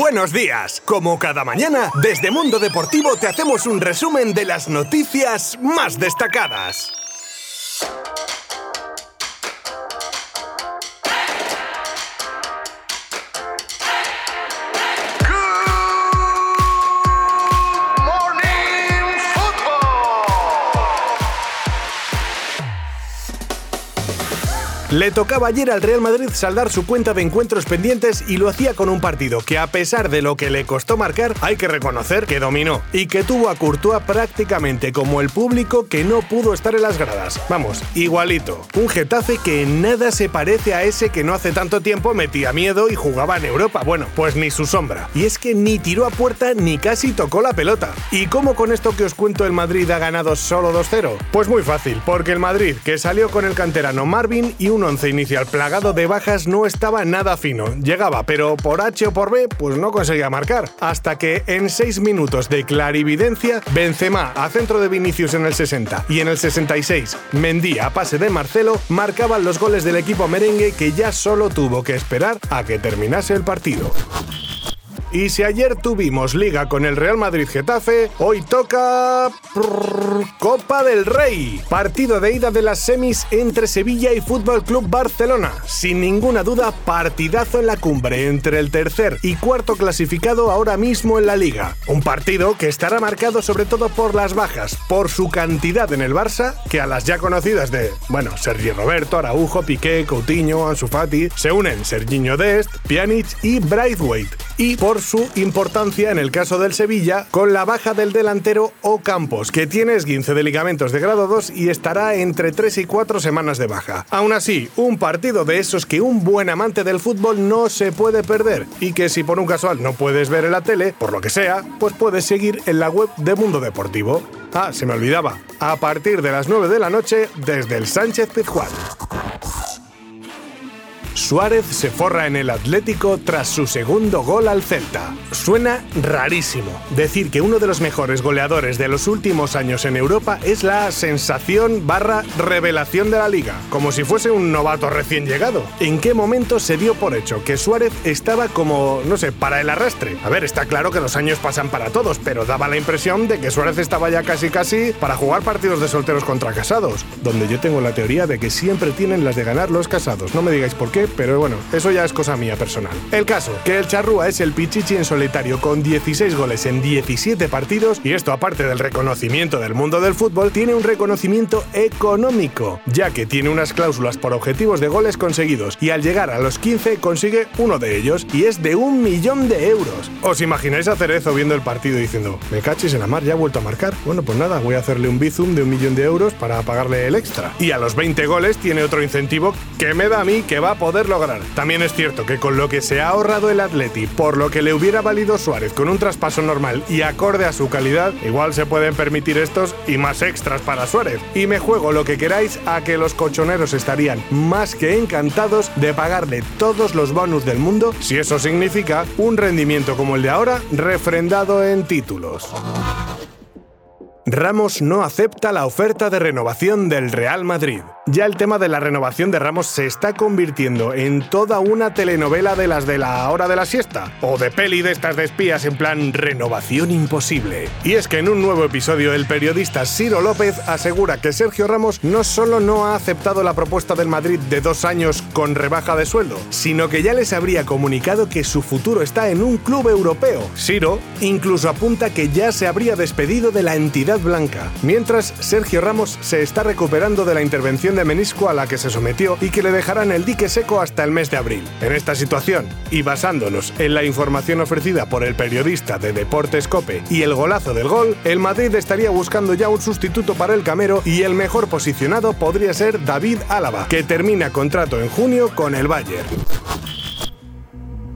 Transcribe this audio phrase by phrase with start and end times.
[0.00, 0.80] Buenos días.
[0.86, 7.09] Como cada mañana, desde Mundo Deportivo te hacemos un resumen de las noticias más destacadas.
[24.90, 28.74] Le tocaba ayer al Real Madrid saldar su cuenta de encuentros pendientes y lo hacía
[28.74, 32.26] con un partido que a pesar de lo que le costó marcar, hay que reconocer
[32.26, 36.74] que dominó y que tuvo a Courtois prácticamente como el público que no pudo estar
[36.74, 37.40] en las gradas.
[37.48, 38.66] Vamos, igualito.
[38.74, 42.52] Un Getafe que en nada se parece a ese que no hace tanto tiempo metía
[42.52, 43.82] miedo y jugaba en Europa.
[43.86, 45.08] Bueno, pues ni su sombra.
[45.14, 47.94] Y es que ni tiró a puerta ni casi tocó la pelota.
[48.10, 51.16] ¿Y cómo con esto que os cuento el Madrid ha ganado solo 2-0?
[51.30, 54.84] Pues muy fácil, porque el Madrid, que salió con el canterano Marvin y un un
[54.84, 57.74] once inicial plagado de bajas no estaba nada fino.
[57.82, 60.70] Llegaba, pero por H o por B, pues no conseguía marcar.
[60.80, 66.06] Hasta que en 6 minutos de clarividencia, Benzema a centro de Vinicius en el 60
[66.08, 70.72] y en el 66, Mendy a pase de Marcelo, marcaban los goles del equipo merengue
[70.72, 73.92] que ya solo tuvo que esperar a que terminase el partido.
[75.12, 79.28] Y si ayer tuvimos liga con el Real Madrid Getafe, hoy toca
[80.38, 81.60] Copa del Rey.
[81.68, 85.52] Partido de ida de las semis entre Sevilla y Fútbol Club Barcelona.
[85.66, 91.18] Sin ninguna duda, partidazo en la cumbre entre el tercer y cuarto clasificado ahora mismo
[91.18, 91.76] en la liga.
[91.88, 96.14] Un partido que estará marcado sobre todo por las bajas, por su cantidad en el
[96.14, 101.28] Barça, que a las ya conocidas de, bueno, Sergi Roberto, Araujo, Piqué, Coutinho, Ansu Fati,
[101.34, 104.49] se unen Serginho Dest, Pjanic y Braithwaite.
[104.60, 109.50] Y por su importancia en el caso del Sevilla con la baja del delantero Ocampos,
[109.50, 113.56] que tiene esguince de ligamentos de grado 2 y estará entre 3 y 4 semanas
[113.56, 114.04] de baja.
[114.10, 118.22] Aún así, un partido de esos que un buen amante del fútbol no se puede
[118.22, 121.22] perder y que si por un casual no puedes ver en la tele, por lo
[121.22, 124.22] que sea, pues puedes seguir en la web de Mundo Deportivo.
[124.52, 128.28] Ah, se me olvidaba, a partir de las 9 de la noche desde el Sánchez
[128.28, 128.68] Pizjuán.
[131.30, 135.14] Suárez se forra en el Atlético tras su segundo gol al Celta.
[135.30, 140.40] Suena rarísimo decir que uno de los mejores goleadores de los últimos años en Europa
[140.42, 145.62] es la sensación barra revelación de la liga, como si fuese un novato recién llegado.
[145.78, 149.70] ¿En qué momento se dio por hecho que Suárez estaba como, no sé, para el
[149.70, 150.16] arrastre?
[150.24, 153.38] A ver, está claro que los años pasan para todos, pero daba la impresión de
[153.38, 157.60] que Suárez estaba ya casi casi para jugar partidos de solteros contra casados, donde yo
[157.60, 160.34] tengo la teoría de que siempre tienen las de ganar los casados.
[160.34, 162.94] No me digáis por qué pero bueno, eso ya es cosa mía personal.
[163.12, 167.46] El caso, que el Charrúa es el Pichichi en solitario con 16 goles en 17
[167.48, 173.10] partidos y esto aparte del reconocimiento del mundo del fútbol, tiene un reconocimiento económico, ya
[173.10, 176.96] que tiene unas cláusulas por objetivos de goles conseguidos y al llegar a los 15
[176.96, 180.10] consigue uno de ellos y es de un millón de euros.
[180.22, 183.36] ¿Os imagináis a Cerezo viendo el partido diciendo, me cachis en la mar, ya ha
[183.36, 183.92] vuelto a marcar?
[184.06, 187.06] Bueno, pues nada, voy a hacerle un bizum de un millón de euros para pagarle
[187.06, 187.52] el extra.
[187.58, 190.70] Y a los 20 goles tiene otro incentivo que me da a mí que va
[190.70, 191.42] a poder lograr.
[191.54, 194.62] También es cierto que con lo que se ha ahorrado el Atleti, por lo que
[194.62, 198.64] le hubiera valido Suárez con un traspaso normal y acorde a su calidad, igual se
[198.64, 201.20] pueden permitir estos y más extras para Suárez.
[201.34, 205.92] Y me juego lo que queráis a que los cochoneros estarían más que encantados de
[205.92, 210.60] pagarle todos los bonus del mundo si eso significa un rendimiento como el de ahora
[210.72, 212.48] refrendado en títulos.
[214.26, 217.80] Ramos no acepta la oferta de renovación del Real Madrid.
[218.06, 222.56] Ya el tema de la renovación de Ramos se está convirtiendo en toda una telenovela
[222.56, 225.66] de las de la hora de la siesta, o de peli de estas de espías
[225.66, 227.68] en plan renovación imposible.
[227.84, 232.02] Y es que en un nuevo episodio el periodista Ciro López asegura que Sergio Ramos
[232.02, 236.06] no solo no ha aceptado la propuesta del Madrid de dos años con rebaja de
[236.06, 240.40] sueldo, sino que ya les habría comunicado que su futuro está en un club europeo.
[240.56, 246.18] Ciro incluso apunta que ya se habría despedido de la entidad blanca, mientras Sergio Ramos
[246.22, 249.62] se está recuperando de la intervención de menisco a la que se sometió y que
[249.62, 251.62] le dejarán el dique seco hasta el mes de abril.
[251.80, 257.02] En esta situación, y basándonos en la información ofrecida por el periodista de Deportes Cope
[257.10, 261.02] y el golazo del gol, el Madrid estaría buscando ya un sustituto para el Camero
[261.04, 265.88] y el mejor posicionado podría ser David Álava, que termina contrato en junio con el
[265.88, 266.26] Bayern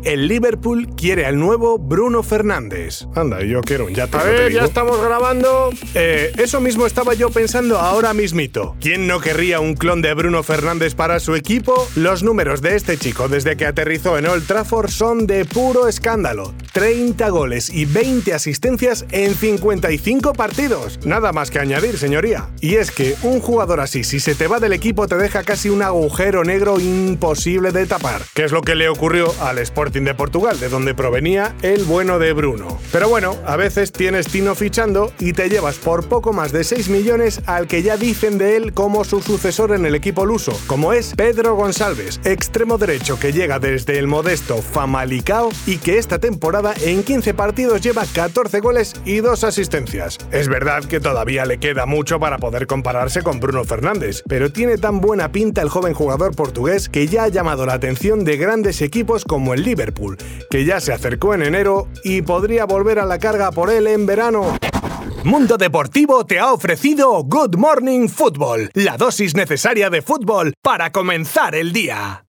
[0.05, 3.07] el Liverpool quiere al nuevo Bruno Fernández.
[3.15, 4.17] Anda, yo quiero un yate.
[4.17, 5.71] A ver, ya estamos grabando.
[5.95, 8.77] Eh, eso mismo estaba yo pensando ahora mismito.
[8.81, 11.89] ¿Quién no querría un clon de Bruno Fernández para su equipo?
[11.97, 16.55] Los números de este chico desde que aterrizó en Old Trafford son de puro escándalo.
[16.73, 20.99] 30 goles y 20 asistencias en 55 partidos.
[21.05, 22.49] Nada más que añadir, señoría.
[22.61, 25.69] Y es que un jugador así, si se te va del equipo, te deja casi
[25.69, 30.15] un agujero negro imposible de tapar, que es lo que le ocurrió al Sporting de
[30.15, 32.81] Portugal, de donde provenía el bueno de Bruno.
[32.91, 36.89] Pero bueno, a veces tienes Tino fichando y te llevas por poco más de 6
[36.89, 40.93] millones al que ya dicen de él como su sucesor en el equipo luso, como
[40.93, 46.75] es Pedro González, extremo derecho que llega desde el modesto Famalicao y que esta temporada
[46.83, 50.19] en 15 partidos lleva 14 goles y 2 asistencias.
[50.33, 54.79] Es verdad que todavía le queda mucho para poder compararse con Bruno Fernández, pero tiene
[54.79, 58.81] tan buena pinta el joven jugador portugués que ya ha llamado la atención de grandes
[58.81, 59.63] equipos como el
[60.51, 64.07] Que ya se acercó en enero y podría volver a la carga por él en
[64.07, 64.57] verano.
[65.25, 71.55] Mundo Deportivo te ha ofrecido Good Morning Football, la dosis necesaria de fútbol para comenzar
[71.55, 72.23] el día.